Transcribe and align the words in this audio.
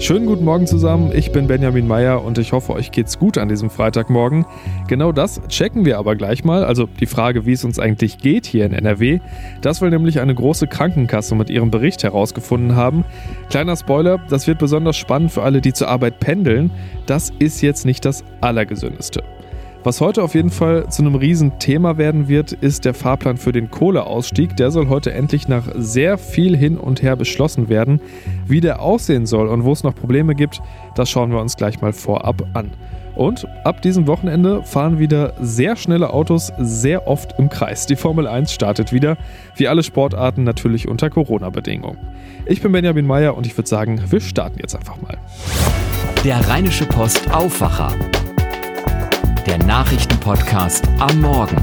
Schönen 0.00 0.24
guten 0.24 0.46
Morgen 0.46 0.66
zusammen, 0.66 1.12
ich 1.14 1.30
bin 1.30 1.46
Benjamin 1.46 1.86
Meyer 1.86 2.24
und 2.24 2.38
ich 2.38 2.52
hoffe, 2.52 2.72
euch 2.72 2.90
geht's 2.90 3.18
gut 3.18 3.36
an 3.36 3.50
diesem 3.50 3.68
Freitagmorgen. 3.68 4.46
Genau 4.88 5.12
das 5.12 5.42
checken 5.48 5.84
wir 5.84 5.98
aber 5.98 6.16
gleich 6.16 6.42
mal, 6.42 6.64
also 6.64 6.86
die 6.86 7.04
Frage, 7.04 7.44
wie 7.44 7.52
es 7.52 7.64
uns 7.64 7.78
eigentlich 7.78 8.16
geht 8.16 8.46
hier 8.46 8.64
in 8.64 8.72
NRW. 8.72 9.20
Das 9.60 9.82
will 9.82 9.90
nämlich 9.90 10.18
eine 10.18 10.34
große 10.34 10.68
Krankenkasse 10.68 11.34
mit 11.34 11.50
ihrem 11.50 11.70
Bericht 11.70 12.02
herausgefunden 12.02 12.76
haben. 12.76 13.04
Kleiner 13.50 13.76
Spoiler, 13.76 14.18
das 14.30 14.46
wird 14.46 14.58
besonders 14.58 14.96
spannend 14.96 15.32
für 15.32 15.42
alle, 15.42 15.60
die 15.60 15.74
zur 15.74 15.88
Arbeit 15.88 16.18
pendeln. 16.18 16.70
Das 17.04 17.30
ist 17.38 17.60
jetzt 17.60 17.84
nicht 17.84 18.06
das 18.06 18.24
Allergesündeste. 18.40 19.22
Was 19.82 20.02
heute 20.02 20.22
auf 20.22 20.34
jeden 20.34 20.50
Fall 20.50 20.90
zu 20.90 21.00
einem 21.00 21.14
Riesenthema 21.14 21.96
werden 21.96 22.28
wird, 22.28 22.52
ist 22.52 22.84
der 22.84 22.92
Fahrplan 22.92 23.38
für 23.38 23.52
den 23.52 23.70
Kohleausstieg. 23.70 24.54
Der 24.56 24.70
soll 24.70 24.88
heute 24.88 25.14
endlich 25.14 25.48
nach 25.48 25.64
sehr 25.74 26.18
viel 26.18 26.54
hin 26.54 26.76
und 26.76 27.02
her 27.02 27.16
beschlossen 27.16 27.70
werden. 27.70 27.98
Wie 28.46 28.60
der 28.60 28.82
aussehen 28.82 29.24
soll 29.24 29.48
und 29.48 29.64
wo 29.64 29.72
es 29.72 29.82
noch 29.82 29.94
Probleme 29.94 30.34
gibt, 30.34 30.60
das 30.96 31.08
schauen 31.08 31.32
wir 31.32 31.40
uns 31.40 31.56
gleich 31.56 31.80
mal 31.80 31.94
vorab 31.94 32.46
an. 32.52 32.70
Und 33.16 33.48
ab 33.64 33.80
diesem 33.80 34.06
Wochenende 34.06 34.62
fahren 34.64 34.98
wieder 34.98 35.32
sehr 35.40 35.76
schnelle 35.76 36.12
Autos 36.12 36.52
sehr 36.58 37.08
oft 37.08 37.38
im 37.38 37.48
Kreis. 37.48 37.86
Die 37.86 37.96
Formel 37.96 38.26
1 38.26 38.52
startet 38.52 38.92
wieder, 38.92 39.16
wie 39.56 39.66
alle 39.66 39.82
Sportarten 39.82 40.44
natürlich 40.44 40.88
unter 40.88 41.08
Corona-Bedingungen. 41.08 41.98
Ich 42.44 42.60
bin 42.60 42.72
Benjamin 42.72 43.06
Meyer 43.06 43.34
und 43.34 43.46
ich 43.46 43.56
würde 43.56 43.68
sagen, 43.68 44.02
wir 44.10 44.20
starten 44.20 44.58
jetzt 44.60 44.76
einfach 44.76 45.00
mal. 45.00 45.16
Der 46.22 46.46
Rheinische 46.48 46.84
Post 46.84 47.32
Aufwacher 47.32 47.94
der 49.50 49.58
Nachrichtenpodcast 49.66 50.88
am 51.00 51.22
Morgen. 51.22 51.56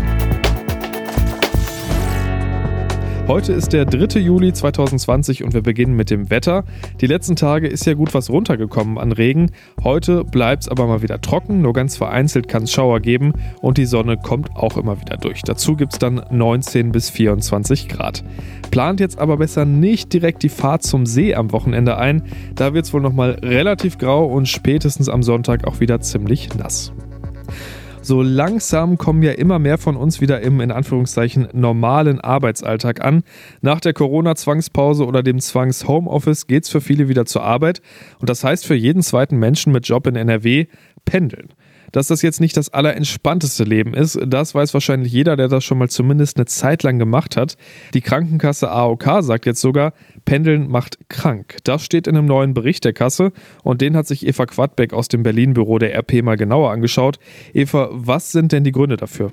Heute 3.29 3.53
ist 3.53 3.71
der 3.71 3.85
3. 3.85 4.19
Juli 4.19 4.51
2020 4.51 5.45
und 5.45 5.53
wir 5.53 5.61
beginnen 5.61 5.95
mit 5.95 6.09
dem 6.09 6.29
Wetter. 6.29 6.65
Die 6.99 7.07
letzten 7.07 7.37
Tage 7.37 7.65
ist 7.69 7.85
ja 7.85 7.93
gut 7.93 8.13
was 8.13 8.29
runtergekommen 8.29 8.97
an 8.97 9.13
Regen. 9.13 9.51
Heute 9.85 10.25
bleibt 10.25 10.63
es 10.63 10.67
aber 10.67 10.85
mal 10.85 11.01
wieder 11.01 11.21
trocken, 11.21 11.61
nur 11.61 11.71
ganz 11.71 11.95
vereinzelt 11.95 12.49
kann 12.49 12.63
es 12.63 12.73
Schauer 12.73 12.99
geben 12.99 13.31
und 13.61 13.77
die 13.77 13.85
Sonne 13.85 14.17
kommt 14.17 14.53
auch 14.57 14.75
immer 14.75 14.99
wieder 14.99 15.15
durch. 15.15 15.43
Dazu 15.43 15.77
gibt 15.77 15.93
es 15.93 15.99
dann 15.99 16.21
19 16.29 16.91
bis 16.91 17.09
24 17.09 17.87
Grad. 17.87 18.21
Plant 18.69 18.99
jetzt 18.99 19.17
aber 19.17 19.37
besser 19.37 19.63
nicht 19.63 20.11
direkt 20.11 20.43
die 20.43 20.49
Fahrt 20.49 20.83
zum 20.83 21.05
See 21.05 21.35
am 21.35 21.53
Wochenende 21.53 21.97
ein. 21.97 22.23
Da 22.53 22.73
wird 22.73 22.83
es 22.83 22.93
wohl 22.93 22.99
nochmal 23.01 23.39
relativ 23.41 23.97
grau 23.97 24.25
und 24.25 24.49
spätestens 24.49 25.07
am 25.07 25.23
Sonntag 25.23 25.65
auch 25.65 25.79
wieder 25.79 26.01
ziemlich 26.01 26.53
nass 26.53 26.91
so 28.07 28.21
langsam 28.21 28.97
kommen 28.97 29.21
ja 29.21 29.33
immer 29.33 29.59
mehr 29.59 29.77
von 29.77 29.97
uns 29.97 30.21
wieder 30.21 30.39
im 30.39 30.61
in 30.61 30.71
Anführungszeichen 30.71 31.49
normalen 31.51 32.21
Arbeitsalltag 32.21 33.03
an. 33.03 33.23
Nach 33.61 33.81
der 33.81 33.93
Corona-Zwangspause 33.93 35.05
oder 35.05 35.23
dem 35.23 35.39
Zwangs-Homeoffice 35.39 36.47
es 36.49 36.69
für 36.69 36.79
viele 36.79 37.09
wieder 37.09 37.25
zur 37.25 37.43
Arbeit 37.43 37.81
und 38.19 38.29
das 38.29 38.45
heißt 38.45 38.65
für 38.65 38.75
jeden 38.75 39.03
zweiten 39.03 39.35
Menschen 39.35 39.73
mit 39.73 39.87
Job 39.87 40.07
in 40.07 40.15
NRW 40.15 40.67
pendeln. 41.03 41.49
Dass 41.91 42.07
das 42.07 42.21
jetzt 42.21 42.41
nicht 42.41 42.57
das 42.57 42.69
allerentspannteste 42.69 43.63
Leben 43.63 43.93
ist, 43.93 44.19
das 44.25 44.53
weiß 44.53 44.73
wahrscheinlich 44.73 45.11
jeder, 45.11 45.35
der 45.35 45.47
das 45.47 45.63
schon 45.63 45.77
mal 45.77 45.89
zumindest 45.89 46.37
eine 46.37 46.45
Zeit 46.45 46.83
lang 46.83 46.99
gemacht 46.99 47.37
hat. 47.37 47.57
Die 47.93 48.01
Krankenkasse 48.01 48.69
AOK 48.69 49.21
sagt 49.21 49.45
jetzt 49.45 49.61
sogar, 49.61 49.93
Pendeln 50.25 50.69
macht 50.69 50.97
krank. 51.09 51.57
Das 51.63 51.83
steht 51.83 52.07
in 52.07 52.17
einem 52.17 52.27
neuen 52.27 52.53
Bericht 52.53 52.85
der 52.85 52.93
Kasse 52.93 53.31
und 53.63 53.81
den 53.81 53.95
hat 53.95 54.07
sich 54.07 54.27
Eva 54.27 54.45
Quadbeck 54.45 54.93
aus 54.93 55.07
dem 55.07 55.23
Berlin-Büro 55.23 55.77
der 55.79 55.97
RP 55.97 56.23
mal 56.23 56.37
genauer 56.37 56.71
angeschaut. 56.71 57.19
Eva, 57.53 57.89
was 57.91 58.31
sind 58.31 58.51
denn 58.51 58.63
die 58.63 58.71
Gründe 58.71 58.97
dafür? 58.97 59.31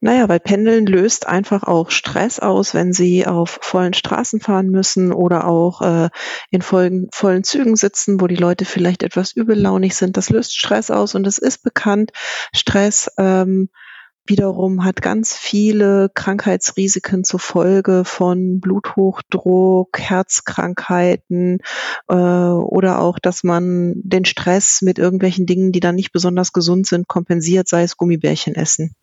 Naja, 0.00 0.28
weil 0.28 0.40
Pendeln 0.40 0.84
löst 0.84 1.26
einfach 1.26 1.62
auch 1.62 1.90
Stress 1.90 2.38
aus, 2.38 2.74
wenn 2.74 2.92
sie 2.92 3.26
auf 3.26 3.58
vollen 3.62 3.94
Straßen 3.94 4.40
fahren 4.40 4.68
müssen 4.68 5.10
oder 5.12 5.46
auch 5.46 5.80
äh, 5.80 6.10
in 6.50 6.60
vollen, 6.60 7.08
vollen 7.12 7.44
Zügen 7.44 7.76
sitzen, 7.76 8.20
wo 8.20 8.26
die 8.26 8.36
Leute 8.36 8.66
vielleicht 8.66 9.02
etwas 9.02 9.32
übellaunig 9.32 9.96
sind. 9.96 10.18
Das 10.18 10.28
löst 10.28 10.56
Stress 10.56 10.90
aus 10.90 11.14
und 11.14 11.26
es 11.26 11.38
ist 11.38 11.62
bekannt, 11.62 12.12
Stress 12.52 13.10
ähm, 13.16 13.70
wiederum 14.28 14.84
hat 14.84 15.02
ganz 15.02 15.34
viele 15.34 16.10
Krankheitsrisiken 16.12 17.24
zur 17.24 17.40
Folge 17.40 18.04
von 18.04 18.60
Bluthochdruck, 18.60 19.98
Herzkrankheiten 19.98 21.58
äh, 22.08 22.14
oder 22.14 23.00
auch, 23.00 23.18
dass 23.18 23.44
man 23.44 23.94
den 23.96 24.24
Stress 24.24 24.82
mit 24.82 24.98
irgendwelchen 24.98 25.46
Dingen, 25.46 25.72
die 25.72 25.80
dann 25.80 25.94
nicht 25.94 26.12
besonders 26.12 26.52
gesund 26.52 26.86
sind, 26.86 27.08
kompensiert, 27.08 27.68
sei 27.68 27.82
es 27.82 27.96
Gummibärchen 27.96 28.54
essen. 28.54 28.94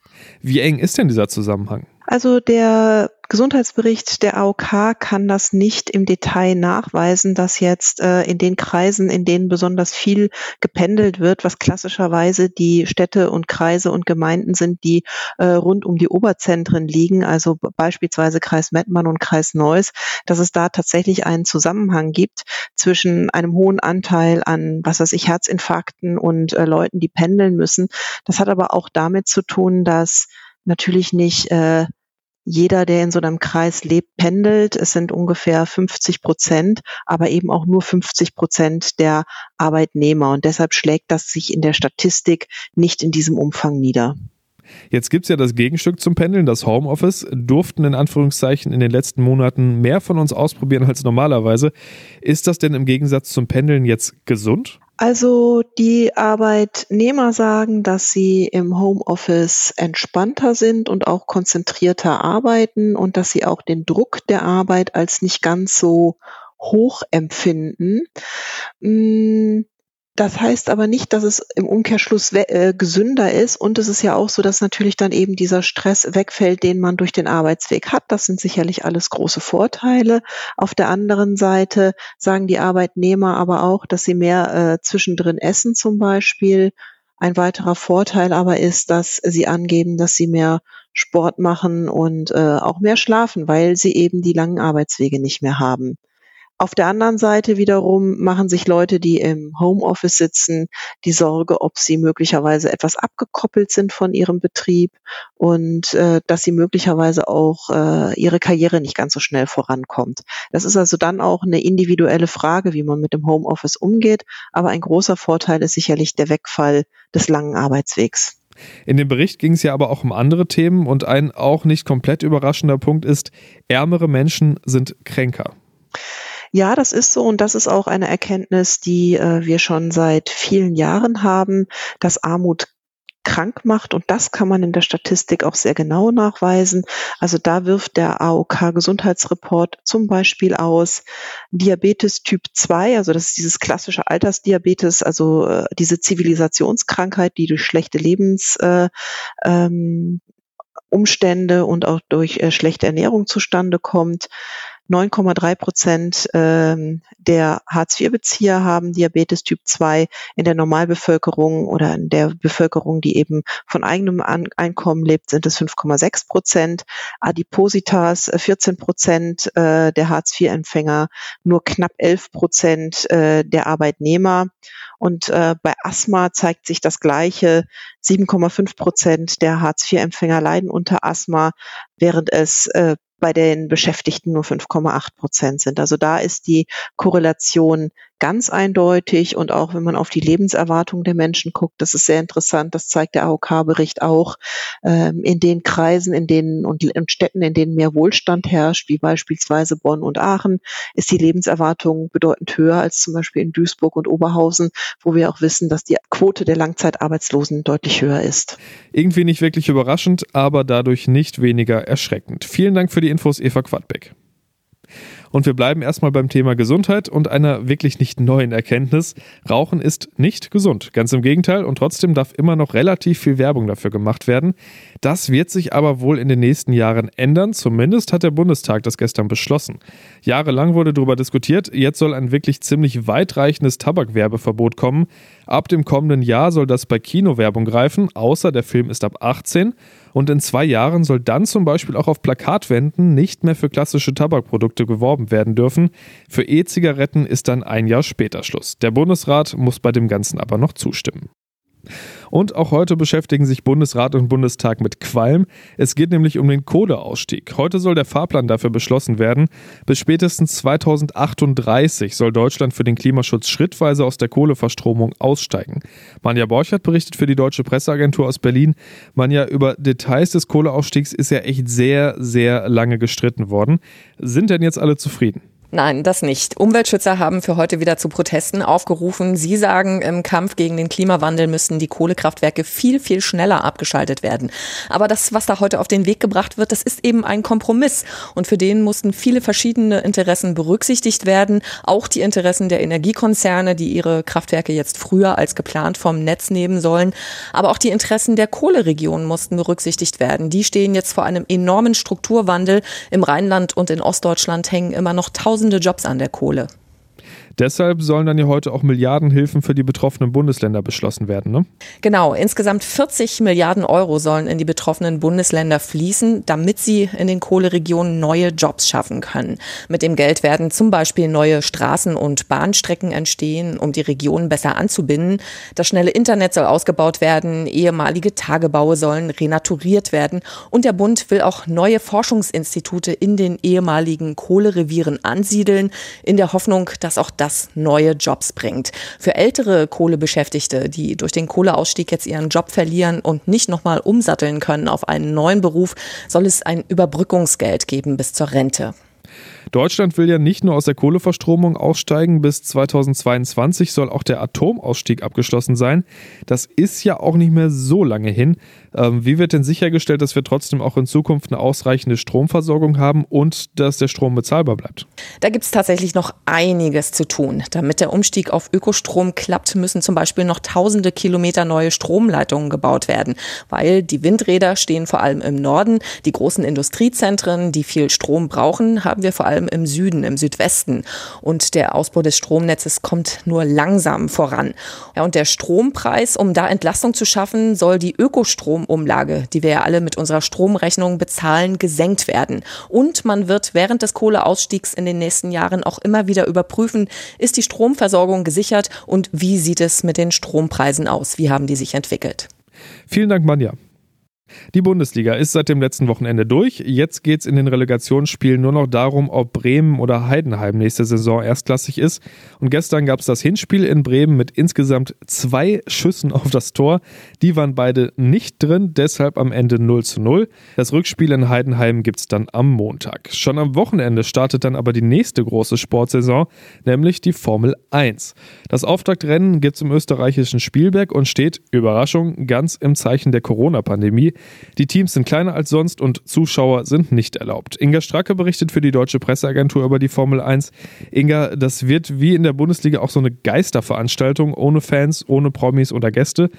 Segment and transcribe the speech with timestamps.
[0.42, 1.86] Wie eng ist denn dieser Zusammenhang?
[2.08, 8.38] Also der Gesundheitsbericht der AOK kann das nicht im Detail nachweisen, dass jetzt äh, in
[8.38, 10.30] den Kreisen, in denen besonders viel
[10.62, 15.02] gependelt wird, was klassischerweise die Städte und Kreise und Gemeinden sind, die
[15.40, 19.94] äh, rund um die Oberzentren liegen, also beispielsweise Kreis Mettmann und Kreis Neuss,
[20.28, 22.44] dass es da tatsächlich einen Zusammenhang gibt
[22.76, 27.88] zwischen einem hohen Anteil an, was weiß ich, Herzinfarkten und äh, Leuten, die pendeln müssen.
[28.26, 30.28] Das hat aber auch damit zu tun, dass
[30.66, 31.88] natürlich nicht äh,
[32.46, 34.76] jeder, der in so einem Kreis lebt, pendelt.
[34.76, 39.24] Es sind ungefähr 50 Prozent, aber eben auch nur 50 Prozent der
[39.58, 40.32] Arbeitnehmer.
[40.32, 44.16] Und deshalb schlägt das sich in der Statistik nicht in diesem Umfang nieder.
[44.90, 47.28] Jetzt gibt es ja das Gegenstück zum Pendeln, das Homeoffice.
[47.32, 51.72] Durften in Anführungszeichen in den letzten Monaten mehr von uns ausprobieren als normalerweise.
[52.22, 54.80] Ist das denn im Gegensatz zum Pendeln jetzt gesund?
[54.98, 63.18] Also die Arbeitnehmer sagen, dass sie im Homeoffice entspannter sind und auch konzentrierter arbeiten und
[63.18, 66.18] dass sie auch den Druck der Arbeit als nicht ganz so
[66.62, 68.02] hoch empfinden.
[70.16, 73.56] Das heißt aber nicht, dass es im Umkehrschluss äh, gesünder ist.
[73.56, 76.98] Und es ist ja auch so, dass natürlich dann eben dieser Stress wegfällt, den man
[76.98, 78.04] durch den Arbeitsweg hat.
[78.10, 80.22] Das sind sicherlich alles große Vorteile.
[80.56, 85.74] Auf der anderen Seite sagen die Arbeitnehmer aber auch, dass sie mehr äh, zwischendrin essen
[85.74, 86.74] zum Beispiel.
[87.18, 90.62] Ein weiterer Vorteil aber ist, dass sie angeben, dass sie mehr
[90.94, 95.58] Sport machen und äh, auch mehr schlafen, weil sie eben die langen Arbeitswege nicht mehr
[95.58, 95.98] haben.
[96.60, 100.68] Auf der anderen Seite wiederum machen sich Leute, die im Homeoffice sitzen,
[101.04, 104.92] die Sorge, ob sie möglicherweise etwas abgekoppelt sind von ihrem Betrieb
[105.36, 110.22] und äh, dass sie möglicherweise auch äh, ihre Karriere nicht ganz so schnell vorankommt.
[110.52, 114.24] Das ist also dann auch eine individuelle Frage, wie man mit dem Homeoffice umgeht.
[114.52, 116.84] Aber ein großer Vorteil ist sicherlich der Wegfall
[117.14, 118.38] des langen Arbeitswegs.
[118.86, 121.86] In dem Bericht ging es ja aber auch um andere Themen und ein auch nicht
[121.86, 123.32] komplett überraschender Punkt ist,
[123.68, 125.56] ärmere Menschen sind kränker.
[126.56, 130.30] Ja, das ist so und das ist auch eine Erkenntnis, die äh, wir schon seit
[130.30, 131.66] vielen Jahren haben,
[132.00, 132.68] dass Armut
[133.24, 136.84] krank macht und das kann man in der Statistik auch sehr genau nachweisen.
[137.20, 141.04] Also da wirft der AOK Gesundheitsreport zum Beispiel aus
[141.50, 147.64] Diabetes Typ 2, also das ist dieses klassische Altersdiabetes, also äh, diese Zivilisationskrankheit, die durch
[147.64, 148.90] schlechte Lebens äh,
[149.44, 150.22] ähm,
[150.94, 154.28] Umstände und auch durch äh, schlechte Ernährung zustande kommt.
[154.90, 162.34] 9,3 Prozent ähm, der Hartz-IV-Bezieher haben Diabetes Typ 2 in der Normalbevölkerung oder in der
[162.36, 166.84] Bevölkerung, die eben von eigenem Einkommen lebt, sind es 5,6 Prozent.
[167.22, 171.08] Adipositas 14 äh, Prozent äh, der Hartz-IV-Empfänger,
[171.44, 174.48] nur knapp 11 Prozent äh, der Arbeitnehmer.
[175.00, 177.66] Und äh, bei Asthma zeigt sich das Gleiche.
[178.06, 181.52] 7,5 Prozent der Hartz-IV-Empfänger leiden unter Asthma,
[181.98, 185.80] während es äh, bei den Beschäftigten nur 5,8 Prozent sind.
[185.80, 186.68] Also da ist die
[186.98, 187.92] Korrelation
[188.24, 192.22] ganz eindeutig und auch wenn man auf die Lebenserwartung der Menschen guckt, das ist sehr
[192.22, 194.38] interessant, das zeigt der AOK-Bericht auch,
[194.82, 198.98] ähm, in den Kreisen, in denen und, und Städten, in denen mehr Wohlstand herrscht, wie
[198.98, 200.62] beispielsweise Bonn und Aachen,
[200.94, 204.70] ist die Lebenserwartung bedeutend höher als zum Beispiel in Duisburg und Oberhausen,
[205.02, 208.58] wo wir auch wissen, dass die Quote der Langzeitarbeitslosen deutlich höher ist.
[208.94, 212.46] Irgendwie nicht wirklich überraschend, aber dadurch nicht weniger erschreckend.
[212.46, 214.16] Vielen Dank für die Infos, Eva Quadbeck.
[215.34, 219.16] Und wir bleiben erstmal beim Thema Gesundheit und einer wirklich nicht neuen Erkenntnis.
[219.50, 220.94] Rauchen ist nicht gesund.
[220.94, 221.66] Ganz im Gegenteil.
[221.66, 224.54] Und trotzdem darf immer noch relativ viel Werbung dafür gemacht werden.
[225.02, 227.54] Das wird sich aber wohl in den nächsten Jahren ändern.
[227.54, 229.80] Zumindest hat der Bundestag das gestern beschlossen.
[230.22, 231.74] Jahrelang wurde darüber diskutiert.
[231.74, 235.08] Jetzt soll ein wirklich ziemlich weitreichendes Tabakwerbeverbot kommen.
[235.48, 239.74] Ab dem kommenden Jahr soll das bei Kinowerbung greifen, außer der Film ist ab 18.
[240.14, 244.14] Und in zwei Jahren soll dann zum Beispiel auch auf Plakatwänden nicht mehr für klassische
[244.14, 245.90] Tabakprodukte geworben werden dürfen.
[246.30, 248.78] Für E-Zigaretten ist dann ein Jahr später Schluss.
[248.78, 251.30] Der Bundesrat muss bei dem Ganzen aber noch zustimmen.
[252.32, 255.46] Und auch heute beschäftigen sich Bundesrat und Bundestag mit Qualm.
[255.78, 257.58] Es geht nämlich um den Kohleausstieg.
[257.58, 259.48] Heute soll der Fahrplan dafür beschlossen werden.
[259.86, 265.82] Bis spätestens 2038 soll Deutschland für den Klimaschutz schrittweise aus der Kohleverstromung aussteigen.
[266.22, 268.76] Manja Borchert berichtet für die Deutsche Presseagentur aus Berlin.
[269.14, 273.80] Manja, über Details des Kohleausstiegs ist ja echt sehr, sehr lange gestritten worden.
[274.18, 275.53] Sind denn jetzt alle zufrieden?
[275.74, 276.60] Nein, das nicht.
[276.60, 279.36] Umweltschützer haben für heute wieder zu Protesten aufgerufen.
[279.36, 284.52] Sie sagen, im Kampf gegen den Klimawandel müssten die Kohlekraftwerke viel, viel schneller abgeschaltet werden.
[284.88, 288.06] Aber das, was da heute auf den Weg gebracht wird, das ist eben ein Kompromiss.
[288.36, 291.64] Und für den mussten viele verschiedene Interessen berücksichtigt werden.
[291.82, 296.82] Auch die Interessen der Energiekonzerne, die ihre Kraftwerke jetzt früher als geplant vom Netz nehmen
[296.82, 297.16] sollen.
[297.52, 300.52] Aber auch die Interessen der Kohleregionen mussten berücksichtigt werden.
[300.52, 302.84] Die stehen jetzt vor einem enormen Strukturwandel.
[303.10, 306.68] Im Rheinland und in Ostdeutschland hängen immer noch tausend tausende Jobs an der Kohle.
[307.60, 311.52] Deshalb sollen dann ja heute auch Milliardenhilfen für die betroffenen Bundesländer beschlossen werden.
[311.52, 311.66] Ne?
[312.02, 317.40] Genau, insgesamt 40 Milliarden Euro sollen in die betroffenen Bundesländer fließen, damit sie in den
[317.40, 319.60] Kohleregionen neue Jobs schaffen können.
[319.88, 324.76] Mit dem Geld werden zum Beispiel neue Straßen und Bahnstrecken entstehen, um die Regionen besser
[324.76, 325.38] anzubinden.
[325.76, 330.42] Das schnelle Internet soll ausgebaut werden, ehemalige Tagebaue sollen renaturiert werden
[330.72, 335.92] und der Bund will auch neue Forschungsinstitute in den ehemaligen Kohlerevieren ansiedeln,
[336.24, 338.94] in der Hoffnung, dass auch das neue Jobs bringt.
[339.20, 344.62] Für ältere Kohlebeschäftigte, die durch den Kohleausstieg jetzt ihren Job verlieren und nicht nochmal umsatteln
[344.62, 345.94] können auf einen neuen Beruf,
[346.30, 348.94] soll es ein Überbrückungsgeld geben bis zur Rente.
[349.74, 355.24] Deutschland will ja nicht nur aus der Kohleverstromung aussteigen, bis 2022 soll auch der Atomausstieg
[355.24, 356.06] abgeschlossen sein.
[356.46, 358.58] Das ist ja auch nicht mehr so lange hin.
[358.96, 363.26] Ähm, wie wird denn sichergestellt, dass wir trotzdem auch in Zukunft eine ausreichende Stromversorgung haben
[363.28, 365.08] und dass der Strom bezahlbar bleibt?
[365.40, 367.64] Da gibt es tatsächlich noch einiges zu tun.
[367.72, 373.08] Damit der Umstieg auf Ökostrom klappt, müssen zum Beispiel noch tausende Kilometer neue Stromleitungen gebaut
[373.08, 373.34] werden,
[373.70, 375.98] weil die Windräder stehen vor allem im Norden.
[376.26, 381.04] Die großen Industriezentren, die viel Strom brauchen, haben wir vor allem im Süden, im Südwesten.
[381.42, 384.74] Und der Ausbau des Stromnetzes kommt nur langsam voran.
[385.16, 389.70] Ja, und der Strompreis, um da Entlastung zu schaffen, soll die Ökostrom Stromumlage, die wir
[389.72, 392.64] ja alle mit unserer Stromrechnung bezahlen, gesenkt werden.
[392.90, 397.58] Und man wird während des Kohleausstiegs in den nächsten Jahren auch immer wieder überprüfen, ist
[397.58, 401.38] die Stromversorgung gesichert und wie sieht es mit den Strompreisen aus?
[401.38, 402.48] Wie haben die sich entwickelt?
[403.08, 403.74] Vielen Dank, Manja.
[404.74, 406.84] Die Bundesliga ist seit dem letzten Wochenende durch.
[406.86, 411.42] Jetzt geht es in den Relegationsspielen nur noch darum, ob Bremen oder Heidenheim nächste Saison
[411.42, 412.22] erstklassig ist.
[412.60, 417.02] Und gestern gab es das Hinspiel in Bremen mit insgesamt zwei Schüssen auf das Tor.
[417.42, 420.48] Die waren beide nicht drin, deshalb am Ende 0 zu 0.
[420.76, 423.30] Das Rückspiel in Heidenheim gibt es dann am Montag.
[423.32, 426.48] Schon am Wochenende startet dann aber die nächste große Sportsaison,
[426.86, 428.34] nämlich die Formel 1.
[428.70, 434.34] Das Auftaktrennen gibt es im österreichischen Spielberg und steht, Überraschung, ganz im Zeichen der Corona-Pandemie.
[434.78, 437.80] Die Teams sind kleiner als sonst und Zuschauer sind nicht erlaubt.
[437.80, 440.72] Inga Stracke berichtet für die Deutsche Presseagentur über die Formel 1.
[441.12, 445.92] Inga, das wird wie in der Bundesliga auch so eine Geisterveranstaltung, ohne Fans, ohne Promis
[445.92, 446.50] oder Gäste